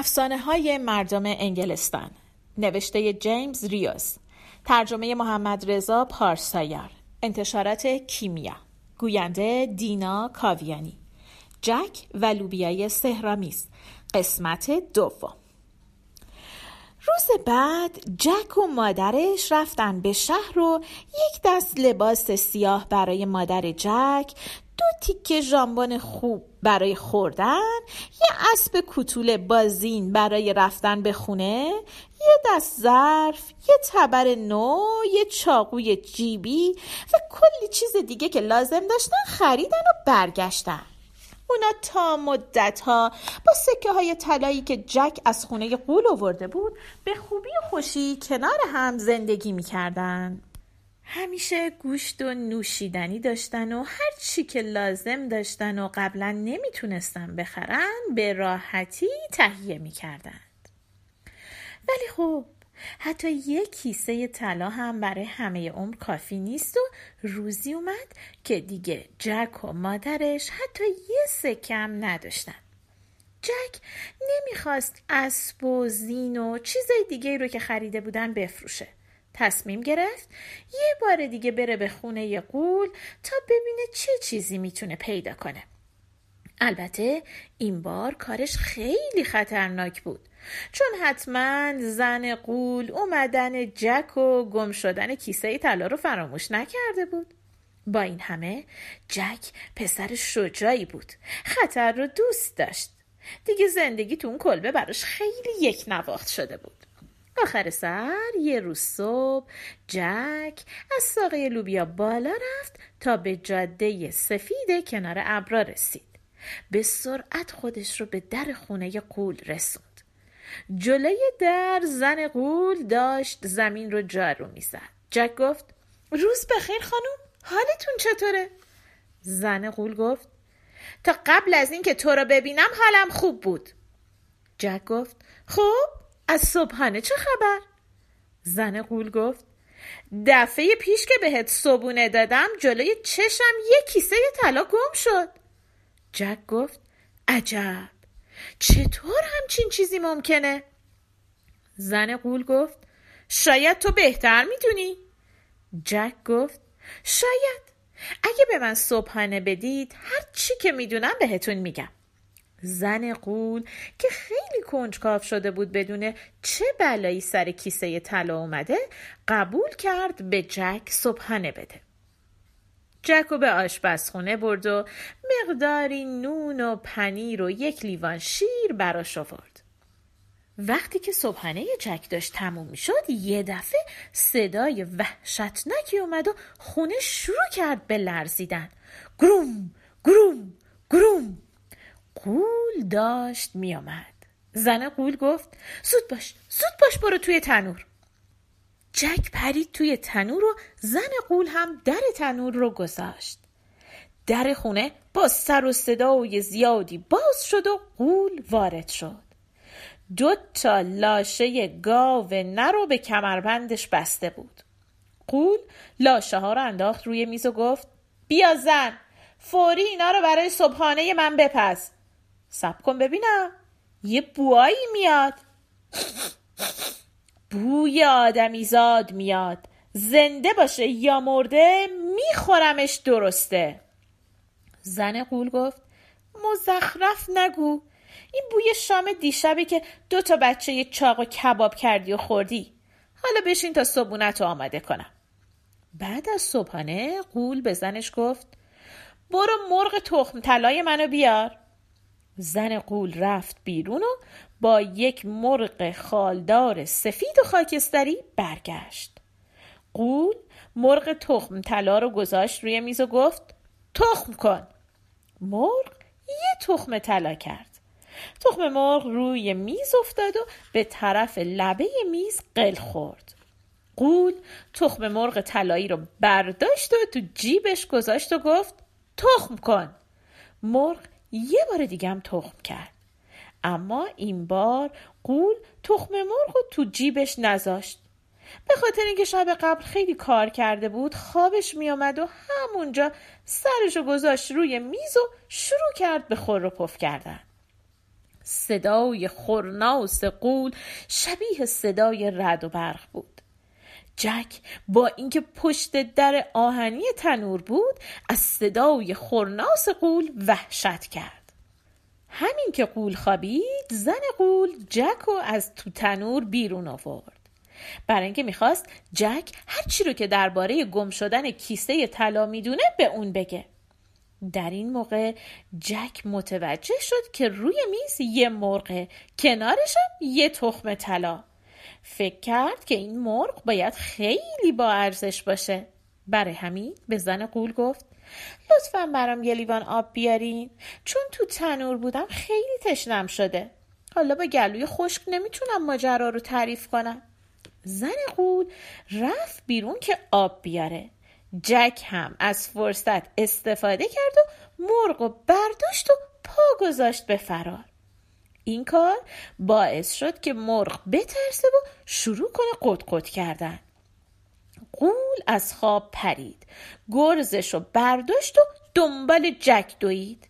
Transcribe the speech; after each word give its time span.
افسانه 0.00 0.38
های 0.38 0.78
مردم 0.78 1.22
انگلستان. 1.26 2.10
نوشته 2.58 3.12
جیمز 3.12 3.64
ریوز. 3.64 4.16
ترجمه 4.64 5.14
محمد 5.14 5.70
رضا 5.70 6.04
پارسایار. 6.04 6.90
انتشارات 7.22 7.86
کیمیا. 7.86 8.56
گوینده 8.98 9.66
دینا 9.76 10.30
کاویانی. 10.34 10.98
جک 11.62 12.06
و 12.14 12.26
لوبیای 12.26 12.88
سهرامیز 12.88 13.68
قسمت 14.14 14.70
دوم. 14.94 15.34
روز 17.06 17.44
بعد 17.46 18.16
جک 18.18 18.58
و 18.58 18.66
مادرش 18.66 19.52
رفتن 19.52 20.00
به 20.00 20.12
شهر 20.12 20.58
و 20.58 20.80
یک 21.06 21.40
دست 21.44 21.80
لباس 21.80 22.30
سیاه 22.30 22.88
برای 22.88 23.24
مادر 23.24 23.72
جک 23.72 24.32
تیکه 25.00 25.40
ژامبون 25.40 25.98
خوب 25.98 26.44
برای 26.62 26.94
خوردن 26.94 27.80
یه 28.20 28.52
اسب 28.52 28.80
کوتول 28.80 29.36
بازین 29.36 30.12
برای 30.12 30.52
رفتن 30.52 31.02
به 31.02 31.12
خونه 31.12 31.72
یه 32.20 32.36
دست 32.46 32.80
ظرف 32.80 33.52
یه 33.68 33.74
تبر 33.92 34.34
نو 34.34 34.80
یه 35.12 35.24
چاقوی 35.24 35.96
جیبی 35.96 36.72
و 37.14 37.16
کلی 37.30 37.68
چیز 37.68 37.96
دیگه 38.06 38.28
که 38.28 38.40
لازم 38.40 38.86
داشتن 38.90 39.24
خریدن 39.26 39.78
و 39.78 40.04
برگشتن. 40.06 40.82
اونا 41.50 41.72
تا 41.82 42.16
مدت 42.16 42.80
ها 42.80 43.12
با 43.46 43.52
سکه 43.52 43.92
های 43.92 44.14
طلایی 44.14 44.60
که 44.60 44.76
جک 44.76 45.18
از 45.24 45.44
خونه 45.44 45.76
قول 45.76 46.04
آورده 46.10 46.46
بود 46.46 46.72
به 47.04 47.14
خوبی 47.14 47.48
و 47.48 47.68
خوشی 47.70 48.18
کنار 48.28 48.58
هم 48.72 48.98
زندگی 48.98 49.52
می‌کردن. 49.52 50.40
همیشه 51.12 51.70
گوشت 51.70 52.22
و 52.22 52.34
نوشیدنی 52.34 53.18
داشتن 53.18 53.72
و 53.72 53.82
هر 53.82 54.10
چی 54.20 54.44
که 54.44 54.62
لازم 54.62 55.28
داشتن 55.28 55.78
و 55.78 55.88
قبلا 55.94 56.32
نمی‌تونستن 56.32 57.36
بخرن 57.36 57.98
به 58.14 58.32
راحتی 58.32 59.08
تهیه 59.32 59.78
می‌کردند. 59.78 60.68
ولی 61.88 62.08
خب 62.16 62.44
حتی 62.98 63.30
یک 63.30 63.72
کیسه 63.72 64.26
طلا 64.26 64.68
هم 64.68 65.00
برای 65.00 65.24
همه 65.24 65.70
عمر 65.70 65.96
کافی 65.96 66.38
نیست 66.38 66.76
و 66.76 66.80
روزی 67.22 67.72
اومد 67.72 68.08
که 68.44 68.60
دیگه 68.60 69.04
جک 69.18 69.64
و 69.64 69.72
مادرش 69.72 70.50
حتی 70.50 70.84
یه 70.84 71.26
سکم 71.28 72.04
نداشتن. 72.04 72.60
جک 73.42 73.80
نمی‌خواست 74.30 75.02
اسب 75.08 75.64
و 75.64 75.88
زین 75.88 76.36
و 76.36 76.58
چیزای 76.58 77.04
دیگه 77.08 77.38
رو 77.38 77.46
که 77.46 77.58
خریده 77.58 78.00
بودن 78.00 78.34
بفروشه. 78.34 78.88
تصمیم 79.34 79.80
گرفت 79.80 80.28
یه 80.72 80.94
بار 81.00 81.26
دیگه 81.26 81.50
بره 81.50 81.76
به 81.76 81.88
خونه 81.88 82.40
قول 82.40 82.88
تا 83.22 83.36
ببینه 83.44 83.86
چه 83.94 84.12
چیزی 84.22 84.58
می‌تونه 84.58 84.96
پیدا 84.96 85.34
کنه. 85.34 85.62
البته 86.60 87.22
این 87.58 87.82
بار 87.82 88.14
کارش 88.14 88.56
خیلی 88.56 89.24
خطرناک 89.24 90.02
بود 90.02 90.28
چون 90.72 90.88
حتما 91.02 91.74
زن 91.78 92.34
قول 92.34 92.90
اومدن 92.90 93.70
جک 93.70 94.16
و 94.16 94.44
گم 94.44 94.72
شدن 94.72 95.14
کیسه 95.14 95.58
طلا 95.58 95.86
رو 95.86 95.96
فراموش 95.96 96.50
نکرده 96.50 97.04
بود. 97.10 97.34
با 97.86 98.00
این 98.00 98.20
همه 98.20 98.64
جک 99.08 99.52
پسر 99.76 100.14
شجاعی 100.14 100.84
بود 100.84 101.12
خطر 101.44 101.92
رو 101.92 102.06
دوست 102.06 102.56
داشت. 102.56 102.90
دیگه 103.44 103.68
زندگی 103.68 104.16
تو 104.16 104.28
اون 104.28 104.38
کلبه 104.38 104.72
براش 104.72 105.04
خیلی 105.04 105.50
یک 105.60 105.84
نواخت 105.86 106.28
شده 106.28 106.56
بود. 106.56 106.79
آخر 107.42 107.70
سر 107.70 108.30
یه 108.40 108.60
روز 108.60 108.78
صبح 108.78 109.46
جک 109.88 110.60
از 110.96 111.02
ساقه 111.02 111.48
لوبیا 111.48 111.84
بالا 111.84 112.32
رفت 112.32 112.80
تا 113.00 113.16
به 113.16 113.36
جاده 113.36 114.10
سفید 114.10 114.88
کنار 114.88 115.16
ابرا 115.18 115.62
رسید. 115.62 116.02
به 116.70 116.82
سرعت 116.82 117.50
خودش 117.50 118.00
رو 118.00 118.06
به 118.06 118.20
در 118.20 118.52
خونه 118.52 119.00
قول 119.00 119.38
رسوند. 119.46 120.00
جلوی 120.76 121.30
در 121.38 121.80
زن 121.84 122.28
قول 122.28 122.82
داشت 122.82 123.46
زمین 123.46 123.90
رو 123.90 124.02
جارو 124.02 124.46
می‌زد. 124.46 124.80
جک 125.10 125.34
گفت 125.34 125.64
روز 126.10 126.46
بخیر 126.56 126.80
خانم 126.82 127.30
حالتون 127.42 127.94
چطوره؟ 127.98 128.50
زن 129.20 129.70
قول 129.70 129.94
گفت 129.94 130.28
تا 131.04 131.14
قبل 131.26 131.54
از 131.54 131.72
اینکه 131.72 131.94
تو 131.94 132.10
رو 132.10 132.24
ببینم 132.24 132.68
حالم 132.78 133.10
خوب 133.10 133.40
بود. 133.40 133.70
جک 134.58 134.84
گفت 134.84 135.16
خب؟ 135.46 135.99
از 136.30 136.40
صبحانه 136.40 137.00
چه 137.00 137.14
خبر؟ 137.14 137.60
زن 138.42 138.82
قول 138.82 139.10
گفت 139.10 139.44
دفعه 140.26 140.74
پیش 140.74 141.06
که 141.06 141.14
بهت 141.20 141.48
صبونه 141.48 142.08
دادم 142.08 142.46
جلوی 142.60 142.94
چشم 143.04 143.54
یه 143.70 143.78
کیسه 143.88 144.16
طلا 144.40 144.64
گم 144.64 144.92
شد. 144.94 145.28
جک 146.12 146.38
گفت 146.48 146.80
عجب 147.28 147.88
چطور 148.58 149.20
همچین 149.40 149.68
چیزی 149.68 149.98
ممکنه؟ 149.98 150.62
زن 151.76 152.16
قول 152.16 152.42
گفت 152.42 152.78
شاید 153.28 153.78
تو 153.78 153.92
بهتر 153.92 154.44
می‌دونی. 154.44 154.96
جک 155.84 156.14
گفت 156.26 156.60
شاید. 157.04 157.62
اگه 158.22 158.46
به 158.48 158.58
من 158.58 158.74
صبحانه 158.74 159.40
بدید 159.40 159.94
هر 159.96 160.22
چی 160.32 160.54
که 160.60 160.72
می‌دونم 160.72 161.14
بهتون 161.20 161.54
میگم. 161.54 161.88
زن 162.62 163.14
قول 163.14 163.64
که 163.98 164.08
خیلی 164.10 164.62
کنجکاو 164.66 165.22
شده 165.22 165.50
بود 165.50 165.72
بدونه 165.72 166.14
چه 166.42 166.64
بلایی 166.78 167.20
سر 167.20 167.50
کیسه 167.50 168.00
طلا 168.00 168.38
اومده 168.38 168.78
قبول 169.28 169.70
کرد 169.78 170.30
به 170.30 170.42
جک 170.42 170.82
صبحانه 170.90 171.52
بده. 171.52 171.80
جک 173.02 173.28
به 173.28 173.50
آشپزخونه 173.50 174.36
برد 174.36 174.66
و 174.66 174.84
مقداری 175.48 176.04
نون 176.04 176.60
و 176.60 176.76
پنیر 176.76 177.42
و 177.42 177.50
یک 177.50 177.84
لیوان 177.84 178.18
شیر 178.18 178.72
براش 178.74 179.18
آورد. 179.18 179.62
وقتی 180.58 180.98
که 180.98 181.12
صبحانه 181.12 181.66
جک 181.80 182.10
داشت 182.10 182.32
تموم 182.32 182.66
می 182.66 182.76
شد 182.76 183.10
یه 183.10 183.42
دفعه 183.42 183.80
صدای 184.12 184.84
وحشتناکی 184.84 185.98
اومد 185.98 186.28
و 186.28 186.34
خونه 186.58 186.94
شروع 187.00 187.48
کرد 187.52 187.86
به 187.86 187.98
لرزیدن. 187.98 188.68
گروم 189.18 189.74
گروم 190.04 190.52
گروم. 190.90 191.38
قول 192.24 192.88
داشت 192.90 193.50
می 193.54 193.74
آمد 193.74 194.14
زن 194.52 194.88
قول 194.88 195.16
گفت 195.16 195.48
زود 195.82 196.08
باش 196.10 196.34
زود 196.50 196.72
باش 196.80 196.98
برو 196.98 197.18
توی 197.18 197.40
تنور. 197.40 197.86
جک 198.92 199.30
پرید 199.32 199.72
توی 199.72 199.96
تنور 199.96 200.44
و 200.44 200.54
زن 200.80 201.10
قول 201.28 201.46
هم 201.46 201.82
در 201.84 202.00
تنور 202.16 202.54
رو 202.54 202.70
گذاشت. 202.70 203.38
در 204.26 204.54
خونه 204.54 204.92
با 205.14 205.28
سر 205.28 205.64
و 205.64 205.72
صدای 205.72 206.40
زیادی 206.40 206.98
باز 206.98 207.44
شد 207.44 207.66
و 207.66 207.80
قول 207.98 208.42
وارد 208.50 208.88
شد. 208.88 209.22
دو 210.16 210.36
تا 210.54 210.80
لاشه 210.80 211.68
گاو 211.68 212.34
نر 212.34 212.72
رو 212.72 212.86
به 212.86 212.98
کمربندش 212.98 213.88
بسته 213.88 214.30
بود. 214.30 214.60
قول 215.26 215.58
لاشه 216.00 216.38
ها 216.38 216.52
رو 216.52 216.62
انداخت 216.62 217.06
روی 217.06 217.26
میز 217.26 217.46
و 217.46 217.52
گفت 217.52 217.88
بیا 218.28 218.54
زن 218.54 218.92
فوری 219.38 219.82
اینا 219.82 220.10
رو 220.10 220.22
برای 220.22 220.50
صبحانه 220.50 221.14
من 221.14 221.36
بپس 221.36 221.90
سب 222.50 222.82
کن 222.82 222.98
ببینم. 222.98 223.50
یه 224.02 224.20
بوایی 224.20 224.86
میاد. 224.92 225.34
بوی 227.50 228.04
آدمیزاد 228.04 229.12
میاد. 229.12 229.58
زنده 229.92 230.52
باشه 230.52 230.86
یا 230.86 231.20
مرده 231.20 231.86
میخورمش 232.14 232.94
درسته. 232.94 233.80
زن 234.82 235.24
قول 235.24 235.48
گفت 235.48 235.82
مزخرف 236.44 237.30
نگو. 237.34 237.82
این 238.32 238.42
بوی 238.50 238.74
شام 238.76 239.12
دیشبی 239.20 239.64
که 239.64 239.82
دو 240.10 240.22
تا 240.22 240.36
بچه 240.36 240.72
یه 240.72 240.84
چاق 240.84 241.20
و 241.20 241.24
کباب 241.24 241.74
کردی 241.74 242.12
و 242.12 242.16
خوردی. 242.16 242.74
حالا 243.22 243.40
بشین 243.46 243.72
تا 243.72 243.84
صبونت 243.84 244.40
رو 244.40 244.46
آماده 244.46 244.80
کنم. 244.80 245.10
بعد 245.94 246.28
از 246.34 246.42
صبحانه 246.42 247.22
قول 247.34 247.60
به 247.60 247.74
زنش 247.74 248.12
گفت 248.16 248.46
برو 249.30 249.52
مرغ 249.70 249.98
تخم 249.98 250.40
طلای 250.40 250.82
منو 250.82 251.06
بیار. 251.06 251.59
زن 252.40 252.78
قول 252.78 253.14
رفت 253.18 253.56
بیرون 253.64 254.02
و 254.02 254.24
با 254.60 254.80
یک 254.80 255.26
مرغ 255.26 255.92
خالدار 255.92 256.84
سفید 256.84 257.38
و 257.40 257.48
خاکستری 257.48 258.18
برگشت. 258.36 259.18
قول 259.94 260.34
مرغ 260.76 261.12
تخم 261.12 261.60
طلا 261.60 261.98
رو 261.98 262.10
گذاشت 262.10 262.64
روی 262.64 262.80
میز 262.80 263.00
و 263.00 263.06
گفت 263.06 263.42
تخم 263.94 264.32
کن. 264.32 264.66
مرغ 265.40 265.92
یه 266.28 266.58
تخم 266.60 266.98
طلا 266.98 267.34
کرد. 267.34 267.66
تخم 268.40 268.68
مرغ 268.68 269.06
روی 269.06 269.54
میز 269.54 269.94
افتاد 270.00 270.36
و 270.36 270.40
به 270.72 270.84
طرف 270.84 271.38
لبه 271.38 271.88
میز 272.10 272.40
قل 272.54 272.74
خورد. 272.74 273.34
قول 273.96 274.32
تخم 274.74 275.08
مرغ 275.08 275.40
طلایی 275.40 275.88
رو 275.88 275.98
برداشت 276.20 276.92
و 276.92 276.96
تو 277.12 277.20
جیبش 277.34 277.86
گذاشت 277.86 278.32
و 278.32 278.38
گفت 278.38 278.74
تخم 279.16 279.56
کن. 279.56 279.94
مرغ 280.62 280.98
یه 281.32 281.66
بار 281.70 281.86
دیگه 281.86 282.08
هم 282.08 282.20
تخم 282.20 282.58
کرد. 282.64 282.90
اما 283.64 284.08
این 284.16 284.46
بار 284.46 284.90
قول 285.24 285.54
تخم 285.82 286.14
مرغ 286.14 286.56
رو 286.56 286.62
تو 286.70 286.84
جیبش 286.84 287.38
نذاشت. 287.38 287.98
به 288.68 288.74
خاطر 288.74 289.02
اینکه 289.06 289.24
شب 289.24 289.46
قبل 289.60 289.82
خیلی 289.82 290.14
کار 290.14 290.48
کرده 290.48 290.88
بود 290.88 291.14
خوابش 291.14 291.74
میآمد 291.74 292.18
و 292.18 292.26
همونجا 292.48 293.12
سرشو 293.44 294.02
گذاشت 294.02 294.50
روی 294.50 294.78
میز 294.78 295.16
و 295.16 295.20
شروع 295.48 295.92
کرد 295.96 296.28
به 296.28 296.36
خور 296.36 296.64
و 296.64 296.70
پف 296.70 296.98
کردن. 296.98 297.40
صدای 298.42 299.28
خورناس 299.28 300.24
قول 300.24 300.72
شبیه 301.08 301.66
صدای 301.66 302.30
رد 302.30 302.64
و 302.64 302.68
برق 302.68 303.00
بود. 303.12 303.39
جک 304.20 304.60
با 304.88 305.06
اینکه 305.06 305.40
پشت 305.40 305.96
در 306.02 306.46
آهنی 306.54 307.04
تنور 307.16 307.62
بود 307.62 307.94
از 308.28 308.38
صدای 308.38 309.14
خورناس 309.14 309.88
قول 309.88 310.30
وحشت 310.46 311.06
کرد. 311.06 311.52
همین 312.28 312.68
که 312.74 312.84
قول 312.84 313.14
خوابید 313.14 313.86
زن 313.90 314.12
قول 314.38 314.68
جک 314.90 315.18
رو 315.26 315.34
از 315.44 315.74
تو 315.74 315.90
تنور 315.90 316.44
بیرون 316.44 316.88
آورد. 316.88 317.40
برای 318.06 318.24
اینکه 318.24 318.42
می‌خواست 318.42 318.86
جک 319.12 319.52
هرچی 319.66 320.04
رو 320.04 320.12
که 320.12 320.26
درباره 320.26 320.84
گم 320.84 321.10
شدن 321.10 321.50
کیسه 321.50 322.06
طلا 322.06 322.46
می‌دونه 322.46 322.82
به 322.98 323.04
اون 323.04 323.32
بگه. 323.32 323.64
در 324.52 324.70
این 324.70 324.92
موقع 324.92 325.34
جک 325.78 326.20
متوجه 326.24 327.00
شد 327.00 327.30
که 327.32 327.48
روی 327.48 327.76
میز 327.90 328.20
یه 328.20 328.48
مرغه 328.48 329.08
کنارش 329.38 329.94
یه 330.20 330.48
تخم 330.48 330.94
طلا. 330.94 331.44
فکر 332.02 332.40
کرد 332.40 332.84
که 332.84 332.94
این 332.94 333.18
مرغ 333.18 333.64
باید 333.64 333.94
خیلی 333.94 334.72
با 334.76 334.90
ارزش 334.90 335.42
باشه. 335.42 335.86
برای 336.26 336.54
همین 336.54 336.94
به 337.08 337.18
زن 337.18 337.46
قول 337.46 337.72
گفت 337.72 338.06
لطفا 338.70 339.06
برام 339.06 339.42
یه 339.42 339.54
لیوان 339.54 339.82
آب 339.82 340.12
بیارین. 340.12 340.70
چون 341.04 341.22
تو 341.32 341.44
تنور 341.44 341.96
بودم 341.96 342.26
خیلی 342.26 342.78
تشنم 342.82 343.26
شده. 343.26 343.70
حالا 344.14 344.34
با 344.34 344.44
گلوی 344.44 344.86
خشک 344.86 345.22
نمی‌تونم 345.26 345.86
ماجرا 345.86 346.28
رو 346.28 346.40
تعریف 346.40 346.88
کنم. 346.88 347.22
زن 347.84 348.34
قول 348.36 348.66
رفت 349.20 349.62
بیرون 349.66 349.98
که 350.00 350.18
آب 350.30 350.62
بیاره. 350.62 351.10
جک 351.62 352.02
هم 352.06 352.36
از 352.38 352.68
فرصت 352.68 353.22
استفاده 353.38 354.04
کرد 354.04 354.36
و 354.36 354.50
مرغ 354.78 355.20
و 355.20 355.28
برداشت 355.28 356.10
و 356.10 356.14
پا 356.44 356.86
گذاشت 356.86 357.26
به 357.26 357.36
فرار. 357.36 357.84
این 358.70 358.84
کار 358.84 359.16
باعث 359.58 360.12
شد 360.12 360.40
که 360.40 360.52
مرغ 360.52 361.00
بترسه 361.12 361.68
و 361.68 361.88
شروع 362.06 362.52
کنه 362.52 362.98
قد 363.06 363.24
کردن. 363.24 363.78
قول 364.92 365.38
از 365.46 365.74
خواب 365.74 366.08
پرید. 366.12 366.66
گرزش 367.12 367.74
رو 367.74 367.80
برداشت 367.92 368.58
و 368.58 368.60
دنبال 368.94 369.50
جک 369.60 369.94
دوید. 370.00 370.48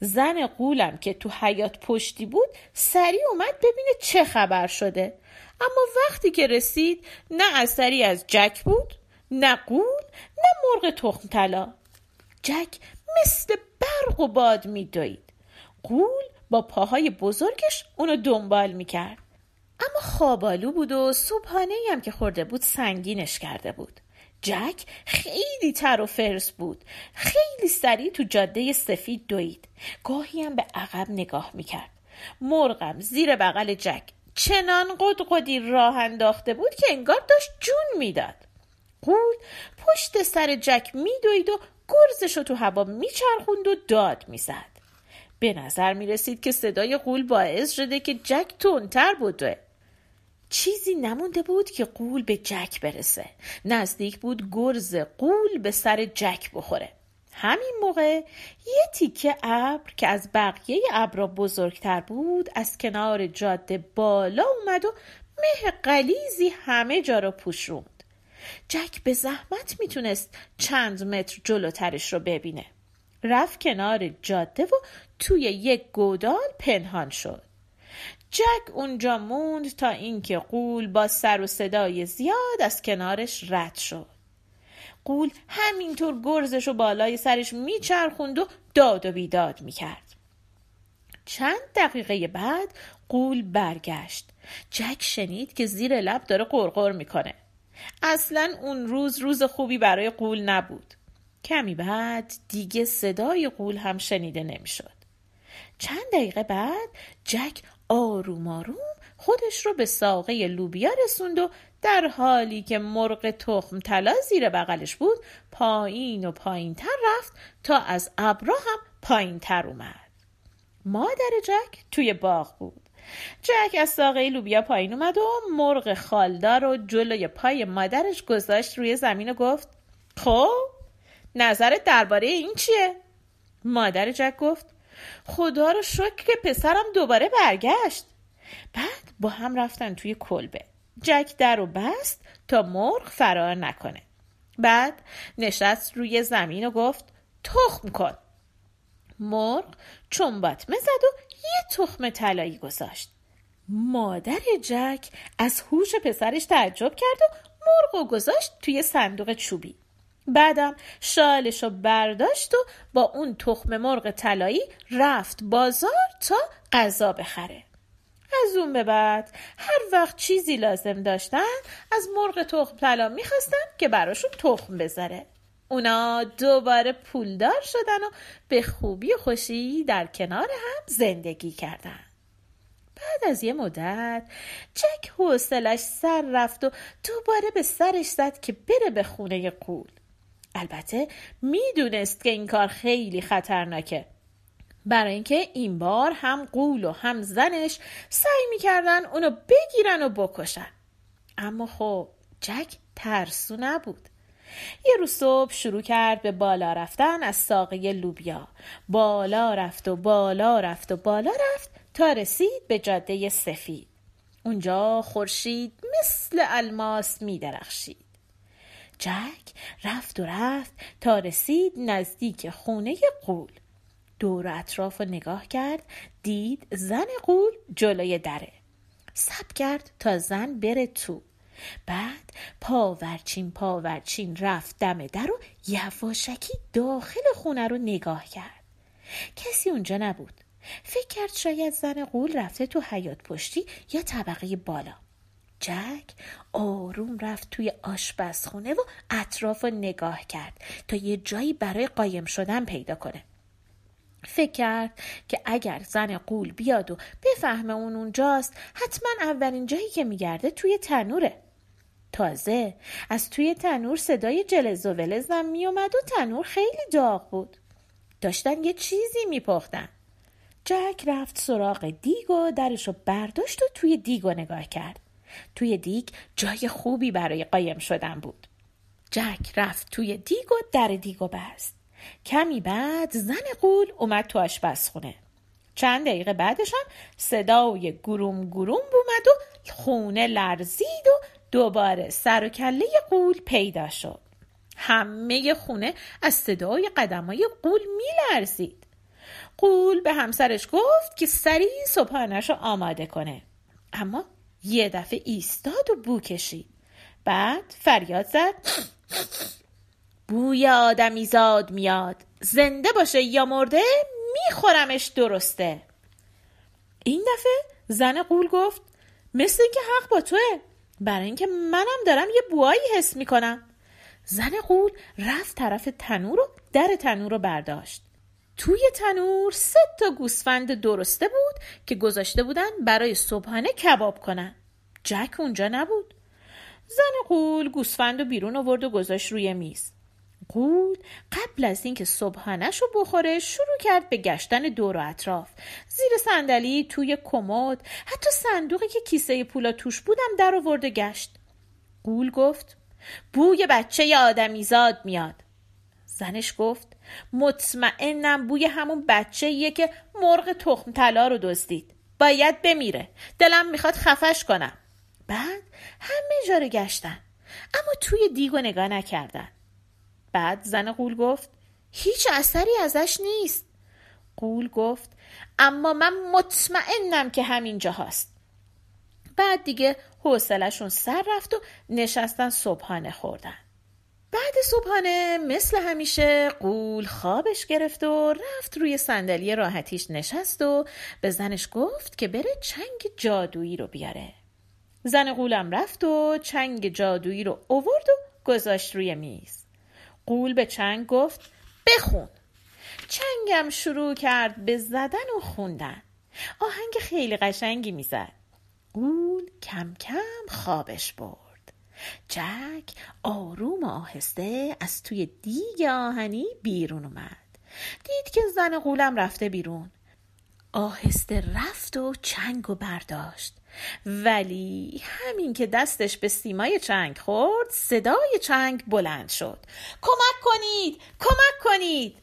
زن 0.00 0.46
قولم 0.46 0.96
که 0.96 1.14
تو 1.14 1.30
حیات 1.40 1.80
پشتی 1.80 2.26
بود 2.26 2.48
سریع 2.72 3.22
اومد 3.30 3.58
ببینه 3.58 3.92
چه 4.00 4.24
خبر 4.24 4.66
شده. 4.66 5.18
اما 5.60 5.82
وقتی 6.08 6.30
که 6.30 6.46
رسید 6.46 7.06
نه 7.30 7.60
اثری 7.60 8.04
از 8.04 8.24
جک 8.26 8.62
بود 8.64 8.94
نه 9.30 9.56
قول 9.56 10.02
نه 10.38 10.50
مرغ 10.64 10.94
تخم 10.94 11.28
طلا. 11.28 11.74
جک 12.42 12.78
مثل 13.22 13.56
برق 13.80 14.20
و 14.20 14.28
باد 14.28 14.66
میدوید. 14.66 15.32
قول 15.82 16.24
با 16.50 16.62
پاهای 16.62 17.10
بزرگش 17.10 17.84
اونو 17.96 18.16
دنبال 18.16 18.72
می‌کرد. 18.72 19.18
اما 19.80 20.00
خوابالو 20.00 20.72
بود 20.72 20.92
و 20.92 21.12
صبحانه 21.12 21.74
هم 21.90 22.00
که 22.00 22.10
خورده 22.10 22.44
بود 22.44 22.62
سنگینش 22.62 23.38
کرده 23.38 23.72
بود. 23.72 24.00
جک 24.42 24.84
خیلی 25.06 25.72
تر 25.76 26.00
و 26.00 26.06
فرس 26.06 26.50
بود. 26.50 26.84
خیلی 27.14 27.68
سریع 27.68 28.10
تو 28.10 28.22
جاده 28.22 28.72
سفید 28.72 29.26
دوید. 29.26 29.68
گاهی 30.04 30.42
هم 30.42 30.56
به 30.56 30.64
عقب 30.74 31.10
نگاه 31.10 31.50
می‌کرد. 31.54 31.90
مرغم 32.40 33.00
زیر 33.00 33.36
بغل 33.36 33.74
جک 33.74 34.02
چنان 34.34 34.86
قدقدی 35.00 35.60
راه 35.60 35.96
انداخته 35.96 36.54
بود 36.54 36.74
که 36.74 36.86
انگار 36.90 37.20
داشت 37.28 37.50
جون 37.60 37.98
می‌داد. 37.98 38.34
قول 39.02 39.34
پشت 39.86 40.22
سر 40.22 40.56
جک 40.56 40.90
میدوید 40.94 41.48
و 41.48 41.60
گرزش 41.88 42.36
رو 42.36 42.42
تو 42.42 42.54
هوا 42.54 42.84
میچرخوند 42.84 43.66
و 43.66 43.74
داد 43.88 44.24
می‌زد. 44.28 44.77
به 45.38 45.52
نظر 45.52 45.92
می‌رسید 45.92 46.40
که 46.40 46.52
صدای 46.52 46.96
قول 46.96 47.22
باعث 47.22 47.72
شده 47.72 48.00
که 48.00 48.14
جک 48.14 48.46
تندتر 48.58 49.14
بوده. 49.14 49.58
چیزی 50.50 50.94
نمونده 50.94 51.42
بود 51.42 51.70
که 51.70 51.84
قول 51.84 52.22
به 52.22 52.36
جک 52.36 52.80
برسه. 52.80 53.24
نزدیک 53.64 54.18
بود 54.18 54.48
گرز 54.52 54.96
قول 54.96 55.58
به 55.58 55.70
سر 55.70 56.04
جک 56.04 56.50
بخوره. 56.54 56.92
همین 57.32 57.74
موقع 57.80 58.20
یه 58.66 58.84
تیکه 58.94 59.36
ابر 59.42 59.92
که 59.96 60.06
از 60.06 60.28
بقیه 60.34 60.82
ابرا 60.92 61.26
بزرگتر 61.26 62.00
بود 62.00 62.50
از 62.54 62.78
کنار 62.78 63.26
جاده 63.26 63.84
بالا 63.94 64.44
اومد 64.44 64.84
و 64.84 64.92
مه 65.38 65.70
قلیزی 65.82 66.48
همه 66.48 67.02
جا 67.02 67.18
را 67.18 67.30
پوشوند. 67.30 68.02
جک 68.68 69.02
به 69.04 69.12
زحمت 69.12 69.76
می‌تونست 69.80 70.34
چند 70.58 71.02
متر 71.02 71.40
جلوترش 71.44 72.12
رو 72.12 72.18
ببینه. 72.18 72.64
رفت 73.22 73.60
کنار 73.60 74.08
جاده 74.08 74.64
و 74.64 74.76
توی 75.18 75.40
یک 75.40 75.82
گودال 75.92 76.48
پنهان 76.58 77.10
شد. 77.10 77.42
جک 78.30 78.74
اونجا 78.74 79.18
موند 79.18 79.76
تا 79.76 79.88
اینکه 79.88 80.38
قول 80.38 80.86
با 80.86 81.08
سر 81.08 81.40
و 81.40 81.46
صدای 81.46 82.06
زیاد 82.06 82.62
از 82.62 82.82
کنارش 82.82 83.50
رد 83.50 83.74
شد. 83.74 84.06
قول 85.04 85.30
همینطور 85.48 86.22
گرزش 86.24 86.68
و 86.68 86.72
بالای 86.72 87.16
سرش 87.16 87.52
میچرخوند 87.52 88.38
و 88.38 88.46
داد 88.74 89.06
و 89.06 89.12
بیداد 89.12 89.60
می‌کرد. 89.60 90.14
چند 91.24 91.60
دقیقه 91.76 92.28
بعد 92.28 92.68
قول 93.08 93.42
برگشت. 93.42 94.28
جک 94.70 94.96
شنید 95.00 95.52
که 95.52 95.66
زیر 95.66 96.00
لب 96.00 96.24
داره 96.24 96.44
قرقر 96.44 96.92
می‌کنه. 96.92 97.34
اصلا 98.02 98.54
اون 98.62 98.86
روز 98.86 99.18
روز 99.18 99.42
خوبی 99.42 99.78
برای 99.78 100.10
قول 100.10 100.40
نبود. 100.40 100.94
کمی 101.44 101.74
بعد 101.74 102.32
دیگه 102.48 102.84
صدای 102.84 103.48
قول 103.48 103.76
هم 103.76 103.98
شنیده 103.98 104.42
نمی‌شد. 104.42 104.98
چند 105.78 106.06
دقیقه 106.12 106.42
بعد 106.42 106.88
جک 107.24 107.62
آروم 107.88 108.48
آروم 108.48 108.76
خودش 109.16 109.66
رو 109.66 109.74
به 109.74 109.86
ساقه 109.86 110.46
لوبیا 110.46 110.90
رسوند 111.04 111.38
و 111.38 111.50
در 111.82 112.08
حالی 112.08 112.62
که 112.62 112.78
مرغ 112.78 113.30
تخم 113.30 113.78
طلا 113.78 114.14
زیر 114.28 114.48
بغلش 114.48 114.96
بود 114.96 115.18
پایین 115.52 116.24
و 116.24 116.32
پایین 116.32 116.74
تر 116.74 116.96
رفت 117.04 117.32
تا 117.64 117.76
از 117.76 118.10
ابرا 118.18 118.54
هم 118.54 118.78
پایین 119.02 119.38
تر 119.38 119.66
اومد. 119.66 120.08
مادر 120.84 121.30
جک 121.44 121.78
توی 121.90 122.12
باغ 122.12 122.58
بود. 122.58 122.80
جک 123.42 123.76
از 123.78 123.88
ساقه 123.88 124.30
لوبیا 124.30 124.62
پایین 124.62 124.92
اومد 124.92 125.18
و 125.18 125.40
مرغ 125.56 125.94
خالدار 125.94 126.64
و 126.64 126.76
جلوی 126.76 127.28
پای 127.28 127.64
مادرش 127.64 128.24
گذاشت 128.24 128.78
روی 128.78 128.96
زمین 128.96 129.30
و 129.30 129.34
گفت 129.34 129.68
خب؟ 130.16 130.77
نظرت 131.34 131.84
درباره 131.84 132.26
این 132.26 132.54
چیه؟ 132.56 132.96
مادر 133.64 134.12
جک 134.12 134.36
گفت 134.36 134.66
خدا 135.24 135.70
رو 135.72 135.82
شکر 135.82 136.24
که 136.26 136.32
پسرم 136.44 136.84
دوباره 136.94 137.28
برگشت. 137.28 138.06
بعد 138.74 139.12
با 139.20 139.28
هم 139.28 139.56
رفتن 139.56 139.94
توی 139.94 140.16
کلبه. 140.20 140.64
جک 141.02 141.32
در 141.38 141.60
و 141.60 141.66
بست 141.66 142.20
تا 142.48 142.62
مرغ 142.62 143.08
فرار 143.08 143.54
نکنه. 143.54 144.02
بعد 144.58 145.02
نشست 145.38 145.96
روی 145.96 146.22
زمین 146.22 146.66
و 146.66 146.70
گفت 146.70 147.04
تخم 147.44 147.88
کن. 147.88 148.18
مرغ 149.18 149.74
چنبات 150.10 150.70
مزد 150.70 151.04
و 151.04 151.20
یه 151.32 151.68
تخم 151.70 152.10
طلایی 152.10 152.58
گذاشت. 152.58 153.10
مادر 153.68 154.40
جک 154.62 155.08
از 155.38 155.60
هوش 155.60 155.94
پسرش 156.04 156.44
تعجب 156.44 156.94
کرد 156.94 157.22
و 157.22 157.34
مرغ 157.66 158.04
و 158.04 158.08
گذاشت 158.08 158.52
توی 158.62 158.82
صندوق 158.82 159.32
چوبی. 159.32 159.76
بعدم 160.28 160.76
شالش 161.00 161.62
رو 161.62 161.70
برداشت 161.70 162.54
و 162.54 162.56
با 162.92 163.02
اون 163.02 163.36
تخم 163.36 163.76
مرغ 163.76 164.10
طلایی 164.10 164.62
رفت 164.90 165.42
بازار 165.42 165.90
تا 166.20 166.36
غذا 166.72 167.12
بخره. 167.12 167.64
از 168.46 168.56
اون 168.56 168.72
به 168.72 168.84
بعد 168.84 169.30
هر 169.58 169.80
وقت 169.92 170.16
چیزی 170.16 170.56
لازم 170.56 171.02
داشتن 171.02 171.38
از 171.92 172.08
مرغ 172.16 172.42
تخم 172.42 172.76
طلا 172.76 173.08
می‌خواستن 173.08 173.56
که 173.78 173.88
براشون 173.88 174.30
تخم 174.38 174.78
بذاره. 174.78 175.26
اونا 175.68 176.24
دوباره 176.24 176.92
پولدار 176.92 177.60
شدن 177.62 178.04
و 178.04 178.10
به 178.48 178.62
خوبی 178.62 179.12
و 179.14 179.16
خوشی 179.16 179.84
در 179.84 180.06
کنار 180.06 180.48
هم 180.50 180.84
زندگی 180.86 181.50
کردن. 181.50 182.00
بعد 182.96 183.30
از 183.30 183.44
یه 183.44 183.52
مدت 183.52 184.22
جک 184.74 185.10
حوصلش 185.18 185.78
سر 185.78 186.24
رفت 186.32 186.64
و 186.64 186.70
دوباره 187.08 187.50
به 187.54 187.62
سرش 187.62 188.06
زد 188.06 188.40
که 188.40 188.52
بره 188.52 188.90
به 188.94 189.02
خونه 189.02 189.50
قول. 189.50 189.90
البته 190.54 191.08
می‌دونست 191.42 192.24
که 192.24 192.30
این 192.30 192.46
کار 192.46 192.66
خیلی 192.66 193.20
خطرناکه. 193.20 194.04
برای 194.86 195.14
اینکه 195.14 195.48
این 195.54 195.78
بار 195.78 196.12
هم 196.14 196.48
قول 196.52 196.84
و 196.84 196.92
هم 196.92 197.22
زنش 197.22 197.78
سعی 198.10 198.46
می‌کردن 198.50 199.06
اونو 199.06 199.30
بگیرن 199.30 200.02
و 200.02 200.08
بکشن. 200.08 200.66
اما 201.38 201.66
خب 201.66 202.08
جک 202.40 202.76
ترسو 202.96 203.56
نبود. 203.60 204.08
یه 204.86 204.92
روز 204.98 205.10
صبح 205.10 205.52
شروع 205.52 205.82
کرد 205.82 206.22
به 206.22 206.32
بالا 206.32 206.72
رفتن 206.72 207.22
از 207.22 207.36
ساقه 207.36 207.92
لوبیا. 207.92 208.48
بالا 208.88 209.54
رفت 209.54 209.88
و 209.88 209.96
بالا 209.96 210.60
رفت 210.60 210.92
و 210.92 210.96
بالا 210.96 211.32
رفت 211.54 211.70
تا 211.94 212.12
رسید 212.12 212.68
به 212.68 212.78
جاده 212.78 213.28
سفید. 213.28 213.88
اونجا 214.44 215.02
خورشید 215.02 215.72
مثل 216.00 216.38
الماس 216.48 217.22
می 217.22 217.38
درخشید 217.38 218.07
جک 218.98 219.52
رفت 219.84 220.20
و 220.20 220.24
رفت 220.26 220.72
تا 221.00 221.18
رسید 221.18 221.72
نزدیک 221.76 222.50
خونه 222.50 222.96
قول. 223.26 223.52
دور 224.18 224.48
اطراف 224.48 225.00
رو 225.00 225.06
نگاه 225.06 225.46
کرد 225.46 225.82
دید 226.22 226.66
زن 226.72 227.06
قول 227.22 227.52
جلوی 227.76 228.18
دره. 228.18 228.52
سب 229.14 229.52
کرد 229.54 229.90
تا 229.98 230.18
زن 230.18 230.60
بره 230.60 230.86
تو. 230.86 231.22
بعد 231.86 232.32
پاورچین 232.60 233.50
پاورچین 233.50 234.36
رفت 234.36 234.78
دم 234.78 235.06
در 235.06 235.30
و 235.30 235.38
یواشکی 235.68 236.52
داخل 236.72 237.20
خونه 237.34 237.68
رو 237.68 237.78
نگاه 237.78 238.24
کرد. 238.24 238.64
کسی 239.36 239.70
اونجا 239.70 239.96
نبود. 239.96 240.34
فکر 240.84 241.06
کرد 241.08 241.32
شاید 241.34 241.72
زن 241.72 242.04
قول 242.04 242.38
رفته 242.38 242.66
تو 242.66 242.80
حیات 242.80 243.22
پشتی 243.22 243.66
یا 243.92 244.02
طبقه 244.02 244.56
بالا. 244.56 244.94
جک 245.60 246.04
آروم 246.52 247.18
رفت 247.18 247.50
توی 247.50 247.72
آشپزخونه 247.82 248.74
و 248.74 248.80
اطراف 249.10 249.64
رو 249.64 249.70
نگاه 249.70 250.20
کرد 250.28 250.52
تا 250.88 250.96
یه 250.96 251.16
جایی 251.16 251.52
برای 251.52 251.86
قایم 251.86 252.24
شدن 252.24 252.64
پیدا 252.64 252.94
کنه. 252.94 253.24
فکر 254.24 254.52
کرد 254.52 254.98
که 255.28 255.40
اگر 255.44 255.82
زن 255.88 256.18
قول 256.18 256.52
بیاد 256.52 256.90
و 256.90 256.96
بفهمه 257.22 257.72
اون 257.72 257.96
اونجاست 257.96 258.54
حتما 258.74 259.08
اولین 259.20 259.66
جایی 259.66 259.90
که 259.90 260.04
میگرده 260.04 260.50
توی 260.50 260.78
تنوره. 260.78 261.36
تازه 262.12 262.74
از 263.10 263.30
توی 263.30 263.54
تنور 263.54 263.96
صدای 263.96 264.44
جلز 264.44 264.86
و 264.86 264.92
ولزم 264.92 265.44
میومد 265.44 265.94
و 265.94 265.98
تنور 266.06 266.44
خیلی 266.44 266.82
داغ 266.92 267.30
بود. 267.30 267.56
داشتن 268.20 268.64
یه 268.64 268.72
چیزی 268.72 269.26
میپختن. 269.28 269.88
جک 270.64 271.04
رفت 271.06 271.38
سراغ 271.38 271.94
دیگ 272.02 272.30
و 272.30 272.52
درش 272.56 272.88
رو 272.88 272.94
برداشت 273.04 273.62
و 273.62 273.66
توی 273.74 273.96
دیگ 273.96 274.26
نگاه 274.26 274.62
کرد. 274.62 275.00
توی 275.54 275.76
دیگ 275.76 276.08
جای 276.36 276.68
خوبی 276.68 277.10
برای 277.10 277.44
قایم 277.44 277.78
شدن 277.78 278.20
بود. 278.20 278.46
جک 279.10 279.52
رفت 279.56 279.90
توی 279.90 280.16
دیگ 280.16 280.52
و 280.52 280.54
در 280.72 280.88
دیگ 280.88 281.22
و 281.22 281.28
بست. 281.28 281.74
کمی 282.26 282.60
بعد 282.60 283.10
زن 283.10 283.34
قول 283.60 283.86
اومد 283.98 284.26
تو 284.26 284.38
آشپزخونه. 284.38 285.14
چند 285.74 286.06
دقیقه 286.06 286.32
بعدش 286.32 286.74
هم 286.74 286.92
صدای 287.16 287.98
گروم 288.02 288.50
گروم 288.50 288.82
بومد 288.92 289.26
و 289.26 289.30
خونه 289.72 290.26
لرزید 290.26 291.06
و 291.06 291.26
دوباره 291.50 292.10
سر 292.10 292.44
و 292.44 292.48
کله 292.48 292.86
قول 293.10 293.40
پیدا 293.40 293.88
شد. 293.88 294.20
همه 294.76 295.54
خونه 295.54 295.94
از 296.22 296.34
صدای 296.34 296.90
قدمای 296.96 297.48
قول 297.62 297.80
میلرزید. 297.96 298.86
قول 299.56 300.00
به 300.00 300.12
همسرش 300.12 300.68
گفت 300.72 301.16
که 301.16 301.26
سریع 301.26 301.84
صبحانش 301.86 302.50
آماده 302.50 303.06
کنه. 303.06 303.42
اما 303.92 304.24
یه 304.68 304.88
دفعه 304.88 305.22
ایستاد 305.24 305.90
و 305.90 305.96
بو 305.96 306.20
کشید. 306.20 306.66
بعد 307.24 307.74
فریاد 307.80 308.26
زد. 308.26 308.54
بوی 310.28 310.66
آدمی 310.66 311.26
زاد 311.26 311.70
میاد. 311.70 312.16
زنده 312.40 312.88
باشه 312.92 313.22
یا 313.22 313.44
مرده 313.44 313.82
میخورمش 314.32 315.06
درسته. 315.06 315.82
این 317.04 317.24
دفعه 317.34 317.78
زن 317.88 318.22
قول 318.22 318.48
گفت 318.48 318.82
مثل 319.34 319.62
اینکه 319.62 319.80
حق 319.80 320.08
با 320.08 320.20
توه. 320.20 320.60
برای 321.00 321.26
اینکه 321.26 321.46
منم 321.46 322.04
دارم 322.06 322.28
یه 322.34 322.42
بوایی 322.50 322.80
حس 322.96 323.16
می‌کنم. 323.16 323.62
زن 324.24 324.52
قول 324.68 324.90
رفت 325.18 325.56
طرف 325.56 325.88
تنور 325.98 326.40
و 326.40 326.48
در 326.72 326.96
تنور 327.00 327.30
رو 327.30 327.38
برداشت. 327.38 328.02
توی 328.58 328.80
تنور 328.94 329.52
سه 329.52 329.80
تا 329.98 330.10
گوسفند 330.10 330.80
درسته 330.80 331.28
بود 331.28 331.62
که 331.86 331.94
گذاشته 331.94 332.42
بودن 332.42 332.70
برای 332.84 333.14
صبحانه 333.14 333.68
کباب 333.68 334.20
کنن. 334.20 334.54
جک 335.04 335.30
اونجا 335.38 335.68
نبود. 335.68 336.14
زن 336.86 337.28
قول 337.28 337.68
گوسفند 337.68 338.20
رو 338.20 338.24
بیرون 338.24 338.56
آورد 338.56 338.84
و 338.84 338.90
گذاشت 338.90 339.32
روی 339.32 339.54
میز. 339.54 339.92
قول 340.48 340.96
قبل 341.32 341.64
از 341.64 341.84
اینکه 341.84 342.04
صبحانش 342.04 342.82
رو 342.82 342.88
بخوره 342.94 343.38
شروع 343.38 343.78
کرد 343.80 344.10
به 344.10 344.16
گشتن 344.16 344.62
دور 344.62 344.96
و 344.96 345.08
اطراف. 345.08 345.50
زیر 345.88 346.10
صندلی 346.24 346.84
توی 346.84 347.18
کمد 347.24 347.82
حتی 348.06 348.30
صندوقی 348.30 348.88
که 348.88 349.00
کیسه 349.00 349.44
پولا 349.44 349.72
توش 349.72 350.00
بودم 350.00 350.36
در 350.38 350.54
آورده 350.54 350.90
گشت. 350.90 351.34
قول 352.04 352.30
گفت 352.30 352.76
بوی 353.32 353.66
بچه 353.70 354.18
آدمیزاد 354.18 354.98
میاد. 355.04 355.34
زنش 356.06 356.54
گفت 356.58 356.87
مطمئنم 357.32 358.46
بوی 358.46 358.64
همون 358.64 359.04
بچه 359.08 359.70
که 359.70 359.90
مرغ 360.14 360.52
تخم 360.52 360.92
طلا 360.92 361.28
رو 361.28 361.38
دزدید. 361.38 361.94
باید 362.18 362.62
بمیره. 362.62 363.08
دلم 363.38 363.70
می‌خواد 363.70 363.94
خفش 363.94 364.44
کنم. 364.44 364.72
بعد 365.26 365.62
همه 366.00 366.46
جا 366.48 366.58
رو 366.58 366.68
گشتن. 366.68 367.18
اما 367.74 367.92
توی 368.00 368.28
دیگو 368.34 368.58
نگاه 368.58 368.88
نکردن. 368.88 369.48
بعد 370.32 370.62
زن 370.62 370.92
قول 370.92 371.14
گفت 371.14 371.50
هیچ 371.92 372.28
اثری 372.32 372.70
ازش 372.82 373.18
نیست. 373.20 373.64
قول 374.36 374.68
گفت 374.68 375.10
اما 375.58 375.92
من 375.92 376.12
مطمئنم 376.32 377.30
که 377.30 377.42
همینجا 377.42 377.92
هست 377.92 378.34
بعد 379.36 379.64
دیگه 379.64 379.96
حوصلشون 380.24 380.88
سر 380.88 381.24
رفت 381.36 381.54
و 381.54 381.60
نشستن 381.88 382.50
صبحانه 382.50 383.10
خوردن. 383.10 383.58
بعد 384.32 384.54
صبحانه 384.64 385.38
مثل 385.38 385.78
همیشه 385.80 386.48
قول 386.48 387.06
خوابش 387.06 387.66
گرفت 387.66 388.04
و 388.04 388.32
رفت 388.32 388.78
روی 388.78 388.98
صندلی 388.98 389.56
راحتیش 389.56 390.10
نشست 390.10 390.62
و 390.62 390.84
به 391.20 391.30
زنش 391.30 391.68
گفت 391.72 392.18
که 392.18 392.28
بره 392.28 392.54
چنگ 392.62 393.16
جادویی 393.16 393.76
رو 393.76 393.86
بیاره. 393.86 394.34
زن 395.04 395.34
قولم 395.34 395.70
رفت 395.70 396.04
و 396.04 396.38
چنگ 396.42 396.88
جادویی 396.88 397.44
رو 397.44 397.58
اوورد 397.68 398.08
و 398.08 398.12
گذاشت 398.44 398.94
روی 398.94 399.14
میز. 399.14 399.64
قول 400.26 400.54
به 400.54 400.66
چنگ 400.66 401.06
گفت 401.06 401.40
بخون. 401.86 402.28
چنگم 403.08 403.70
شروع 403.70 404.14
کرد 404.14 404.64
به 404.64 404.78
زدن 404.78 405.36
و 405.36 405.40
خوندن. 405.40 406.02
آهنگ 406.60 406.94
خیلی 407.00 407.36
قشنگی 407.36 407.92
می‌زد. 407.92 408.32
قول 408.94 409.50
کم 409.62 409.94
کم 410.00 410.46
خوابش 410.48 411.12
برد. 411.12 411.47
جک 412.28 412.84
آروم 413.22 413.84
و 413.84 413.86
آهسته 413.86 414.76
از 414.80 415.02
توی 415.02 415.26
دیگ 415.26 415.82
آهنی 415.90 416.46
بیرون 416.62 417.04
اومد. 417.04 417.36
دید 418.04 418.34
که 418.34 418.40
زن 418.54 418.78
قولم 418.78 419.16
رفته 419.16 419.48
بیرون. 419.48 419.90
آهسته 420.72 421.44
رفت 421.54 421.96
و 421.96 422.14
چنگ 422.22 422.70
و 422.70 422.74
برداشت. 422.74 423.54
ولی 424.06 425.02
همین 425.04 425.52
که 425.52 425.66
دستش 425.66 426.16
به 426.16 426.28
سیمای 426.28 426.80
چنگ 426.80 427.18
خورد 427.18 427.70
صدای 427.70 428.38
چنگ 428.42 428.84
بلند 428.86 429.28
شد. 429.28 429.58
کمک 430.02 430.40
کنید! 430.42 431.00
کمک 431.20 431.58
کنید! 431.64 432.16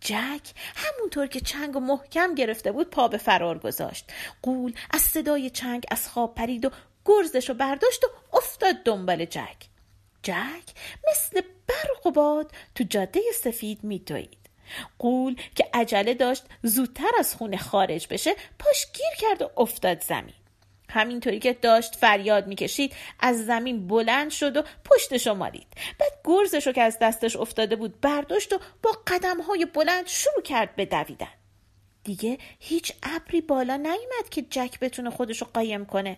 جک 0.00 0.52
همونطور 0.76 1.26
که 1.26 1.40
چنگ 1.40 1.76
و 1.76 1.80
محکم 1.80 2.34
گرفته 2.34 2.72
بود 2.72 2.90
پا 2.90 3.08
به 3.08 3.18
فرار 3.18 3.58
گذاشت. 3.58 4.12
قول 4.42 4.74
از 4.90 5.02
صدای 5.02 5.50
چنگ 5.50 5.84
از 5.90 6.08
خواب 6.08 6.34
پرید 6.34 6.64
و 6.64 6.70
گرزش 7.04 7.48
رو 7.48 7.54
برداشت 7.54 8.04
و 8.04 8.36
افتاد 8.36 8.74
دنبال 8.84 9.24
جک 9.24 9.56
جک 10.22 10.64
مثل 11.10 11.40
برق 11.66 12.06
و 12.06 12.10
باد 12.10 12.52
تو 12.74 12.84
جاده 12.84 13.20
سفید 13.34 13.84
میدوید. 13.84 14.38
قول 14.98 15.36
که 15.54 15.68
عجله 15.74 16.14
داشت 16.14 16.44
زودتر 16.62 17.10
از 17.18 17.34
خونه 17.34 17.56
خارج 17.56 18.06
بشه 18.10 18.34
پاش 18.58 18.86
گیر 18.92 19.28
کرد 19.28 19.42
و 19.42 19.50
افتاد 19.56 20.02
زمین. 20.02 20.34
همینطوری 20.90 21.38
که 21.38 21.52
داشت 21.52 21.96
فریاد 21.96 22.46
می‌کشید 22.46 22.94
از 23.20 23.46
زمین 23.46 23.86
بلند 23.86 24.30
شد 24.30 24.56
و 24.56 24.62
پشتشو 24.84 25.34
مالید 25.34 25.66
بعد 25.98 26.12
گرزشو 26.24 26.72
که 26.72 26.82
از 26.82 26.98
دستش 26.98 27.36
افتاده 27.36 27.76
بود 27.76 28.00
برداشت 28.00 28.52
و 28.52 28.58
با 28.82 28.90
قدم 29.06 29.40
های 29.40 29.64
بلند 29.64 30.06
شروع 30.06 30.42
کرد 30.42 30.76
به 30.76 30.84
دویدن. 30.84 31.28
دیگه 32.04 32.38
هیچ 32.58 32.92
ابری 33.02 33.40
بالا 33.40 33.76
نیومد 33.76 34.28
که 34.30 34.42
جک 34.42 34.78
بتونه 34.80 35.10
خودشو 35.10 35.46
قایم 35.54 35.86
کنه. 35.86 36.16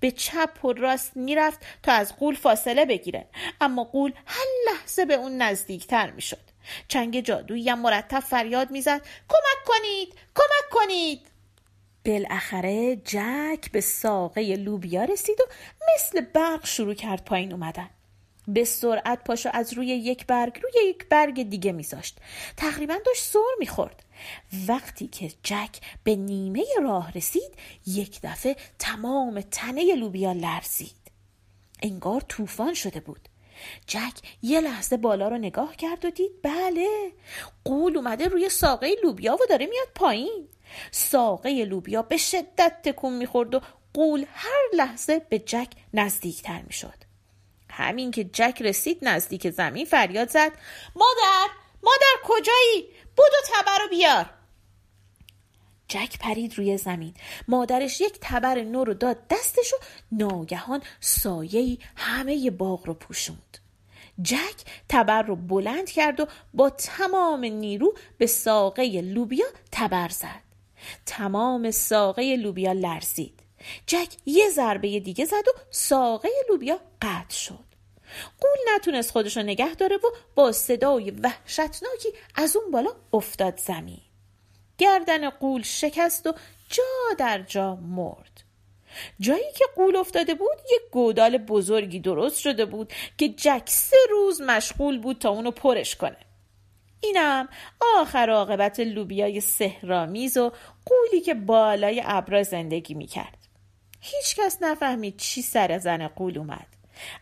به 0.00 0.10
چپ 0.10 0.64
و 0.64 0.72
راست 0.72 1.16
می‌رفت 1.16 1.60
تا 1.82 1.92
از 1.92 2.16
قول 2.16 2.34
فاصله 2.34 2.84
بگیره. 2.84 3.26
اما 3.60 3.84
قول 3.84 4.12
هر 4.26 4.46
لحظه 4.66 5.04
به 5.04 5.14
اون 5.14 5.42
نزدیکتر 5.42 6.10
می‌شد. 6.10 6.40
چنگ 6.88 7.20
جادویی 7.20 7.68
هم 7.70 7.78
مرتب 7.78 8.20
فریاد 8.20 8.70
می‌زد 8.70 9.00
کمک 9.28 9.64
کنید! 9.66 10.14
کمک 10.34 10.70
کنید! 10.70 11.26
بالاخره 12.04 12.96
جک 12.96 13.70
به 13.72 13.80
ساقه 13.80 14.56
لوبیا 14.56 15.04
رسید 15.04 15.40
و 15.40 15.44
مثل 15.94 16.20
برق 16.20 16.66
شروع 16.66 16.94
کرد 16.94 17.24
پایین 17.24 17.52
اومدن. 17.52 17.90
به 18.48 18.64
سرعت 18.64 19.24
پاشو 19.24 19.50
از 19.52 19.72
روی 19.72 19.86
یک 19.86 20.26
برگ 20.26 20.60
روی 20.62 20.88
یک 20.88 21.08
برگ 21.08 21.42
دیگه 21.42 21.72
میذاشت. 21.72 22.18
تقریبا 22.56 22.96
داشت 23.06 23.24
سر 23.24 23.38
می‌خورد. 23.58 24.02
وقتی 24.68 25.06
که 25.06 25.32
جک 25.42 25.80
به 26.04 26.16
نیمه 26.16 26.64
راه 26.82 27.12
رسید 27.12 27.54
یک 27.86 28.20
دفعه 28.22 28.56
تمام 28.78 29.40
تنه 29.40 29.94
لوبیا 29.94 30.32
لرزید. 30.32 30.96
انگار 31.82 32.20
طوفان 32.20 32.74
شده 32.74 33.00
بود. 33.00 33.28
جک 33.86 34.12
یه 34.42 34.60
لحظه 34.60 34.96
بالا 34.96 35.28
رو 35.28 35.38
نگاه 35.38 35.76
کرد 35.76 36.04
و 36.04 36.10
دید 36.10 36.42
بله 36.42 37.12
قول 37.64 37.96
اومده 37.96 38.28
روی 38.28 38.48
ساقه 38.48 38.96
لوبیا 39.02 39.34
و 39.34 39.38
داره 39.48 39.66
میاد 39.66 39.88
پایین. 39.94 40.48
ساقه 40.90 41.64
لوبیا 41.64 42.02
به 42.02 42.16
شدت 42.16 42.72
تکون 42.82 43.12
می‌خورد 43.12 43.54
و 43.54 43.60
قول 43.94 44.26
هر 44.32 44.62
لحظه 44.74 45.18
به 45.18 45.38
جک 45.38 45.68
نزدیکتر 45.94 46.62
می‌شد. 46.62 47.03
همین 47.76 48.10
که 48.10 48.24
جک 48.24 48.58
رسید 48.60 48.98
نزدیک 49.02 49.50
زمین 49.50 49.86
فریاد 49.86 50.28
زد. 50.28 50.52
مادر 50.96 51.48
مادر 51.82 52.16
کجایی؟ 52.24 52.88
بودو 53.16 53.36
تبر 53.52 53.78
رو 53.78 53.88
بیار. 53.88 54.30
جک 55.88 56.18
پرید 56.18 56.58
روی 56.58 56.78
زمین. 56.78 57.14
مادرش 57.48 58.00
یک 58.00 58.18
تبر 58.20 58.62
نو 58.62 58.84
رو 58.84 58.94
داد 58.94 59.28
دستش 59.30 59.72
و 59.72 59.76
ناگهان 60.12 60.82
سایهی 61.00 61.78
همه 61.96 62.50
باغ 62.50 62.86
رو 62.86 62.94
پوشوند. 62.94 63.58
جک 64.22 64.64
تبر 64.88 65.22
رو 65.22 65.36
بلند 65.36 65.90
کرد 65.90 66.20
و 66.20 66.26
با 66.54 66.70
تمام 66.70 67.44
نیرو 67.44 67.94
به 68.18 68.26
ساقه 68.26 69.00
لوبیا 69.00 69.46
تبر 69.72 70.08
زد. 70.08 70.42
تمام 71.06 71.70
ساقه 71.70 72.36
لوبیا 72.36 72.72
لرزید. 72.72 73.43
جک 73.86 74.08
یه 74.26 74.50
ضربه 74.50 75.00
دیگه 75.00 75.24
زد 75.24 75.48
و 75.48 75.60
ساقه 75.70 76.28
لوبیا 76.48 76.78
قطع 77.02 77.34
شد. 77.34 77.64
قول 78.40 78.74
نتونست 78.74 79.10
خودشو 79.10 79.42
نگه 79.42 79.74
داره 79.74 79.96
و 79.96 80.10
با 80.34 80.52
صدای 80.52 81.10
وحشتناکی 81.10 82.08
از 82.34 82.56
اون 82.56 82.70
بالا 82.70 82.90
افتاد 83.12 83.58
زمین. 83.58 84.00
گردن 84.78 85.30
قول 85.30 85.62
شکست 85.62 86.26
و 86.26 86.32
جا 86.68 87.14
در 87.18 87.42
جا 87.42 87.74
مرد. 87.76 88.44
جایی 89.20 89.52
که 89.56 89.64
قول 89.76 89.96
افتاده 89.96 90.34
بود 90.34 90.58
یک 90.74 90.90
گودال 90.90 91.38
بزرگی 91.38 92.00
درست 92.00 92.40
شده 92.40 92.64
بود 92.64 92.92
که 93.18 93.28
جک 93.28 93.62
سه 93.66 93.96
روز 94.10 94.40
مشغول 94.40 94.98
بود 94.98 95.18
تا 95.18 95.30
اونو 95.30 95.50
پرش 95.50 95.96
کنه. 95.96 96.16
اینم 97.00 97.48
آخر 97.98 98.30
عاقبت 98.30 98.80
لوبیای 98.80 99.40
سهرامیز 99.40 100.36
و 100.36 100.52
قولی 100.86 101.20
که 101.20 101.34
بالای 101.34 102.02
ابرا 102.04 102.42
زندگی 102.42 102.94
می‌کرد. 102.94 103.43
هیچکس 104.06 104.58
نفهمید 104.60 105.16
چی 105.16 105.42
سر 105.42 105.78
زن 105.78 106.08
قول 106.08 106.38
اومد. 106.38 106.66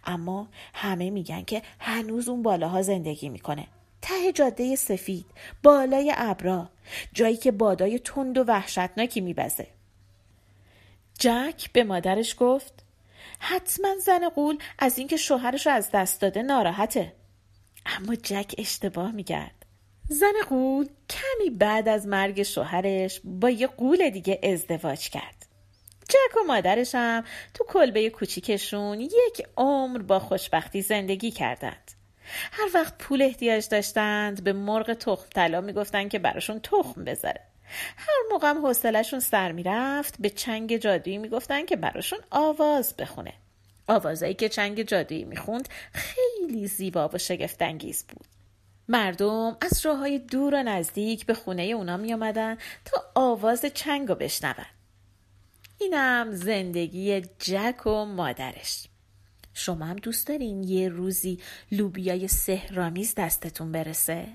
اما 0.04 0.48
همه 0.74 1.10
میگن 1.10 1.42
که 1.42 1.62
هنوز 1.78 2.28
اون 2.28 2.42
بالاها 2.42 2.82
زندگی 2.82 3.28
می‌کنه. 3.28 3.66
ته 4.02 4.32
جاده 4.32 4.76
سفید 4.76 5.26
بالای 5.62 6.12
ابرا 6.16 6.68
جایی 7.12 7.36
که 7.36 7.52
بادای 7.52 7.98
تند 7.98 8.38
و 8.38 8.44
وحشتناکی 8.44 9.20
میبزه. 9.20 9.66
جک 11.18 11.72
به 11.72 11.84
مادرش 11.84 12.36
گفت 12.38 12.84
حتما 13.38 13.94
زن 14.04 14.28
قول 14.28 14.58
از 14.78 14.98
اینکه 14.98 15.16
شوهرش 15.16 15.66
از 15.66 15.90
دست 15.90 16.20
داده 16.20 16.42
ناراحته. 16.42 17.12
اما 17.86 18.14
جک 18.14 18.54
اشتباه 18.58 19.12
می‌کرد. 19.12 19.66
زن 20.08 20.34
قول 20.48 20.88
کمی 21.10 21.50
بعد 21.50 21.88
از 21.88 22.06
مرگ 22.06 22.42
شوهرش 22.42 23.20
با 23.24 23.50
یه 23.50 23.66
قول 23.66 24.10
دیگه 24.10 24.40
ازدواج 24.42 25.08
کرد. 25.10 25.41
جک 26.12 26.36
و 26.36 26.40
مادرش 26.46 26.94
هم 26.94 27.24
تو 27.54 27.64
کلبه 27.64 28.10
کوچیکشون 28.10 29.00
یک 29.00 29.46
عمر 29.56 29.98
با 29.98 30.18
خوشبختی 30.18 30.82
زندگی 30.82 31.30
کردند. 31.30 31.92
هر 32.52 32.68
وقت 32.74 32.98
پول 32.98 33.22
احتیاج 33.22 33.68
داشتند 33.68 34.44
به 34.44 34.52
مرغ 34.52 34.92
تخم 34.92 35.28
طلا 35.34 35.60
می‌گفتن 35.60 36.08
که 36.08 36.18
براشون 36.18 36.60
تخم 36.60 37.04
بذاره. 37.04 37.40
هر 37.96 38.22
موقع 38.30 38.50
هم 38.50 38.66
حوصلهشون 38.66 39.20
سر 39.20 39.52
می‌رفت 39.52 40.14
به 40.18 40.30
چنگ 40.30 40.76
جادویی 40.76 41.18
می‌گفتن 41.18 41.66
که 41.66 41.76
براشون 41.76 42.18
آواز 42.30 42.96
بخونه. 42.96 43.32
آوازایی 43.88 44.34
که 44.34 44.48
چنگ 44.48 44.82
جادویی 44.82 45.24
می‌خوند 45.24 45.68
خیلی 45.92 46.66
زیبا 46.66 47.08
و 47.08 47.18
شگفتانگیز 47.18 48.04
بود. 48.08 48.26
مردم 48.88 49.56
از 49.60 49.86
راه 49.86 49.96
های 49.96 50.18
دور 50.18 50.54
و 50.54 50.62
نزدیک 50.62 51.26
به 51.26 51.34
خونه 51.34 51.62
اونا 51.62 51.96
می 51.96 52.14
آمدن 52.14 52.58
تا 52.84 53.04
آواز 53.14 53.64
چنگ 53.74 54.08
رو 54.08 54.14
بشنون. 54.14 54.66
اینم 55.82 56.30
زندگی 56.30 57.20
جک 57.20 57.86
و 57.86 58.04
مادرش 58.04 58.86
شما 59.54 59.84
هم 59.84 59.96
دوست 59.96 60.26
دارین 60.26 60.62
یه 60.62 60.88
روزی 60.88 61.38
لوبیای 61.72 62.28
سهرامیز 62.28 63.14
دستتون 63.16 63.72
برسه؟ 63.72 64.28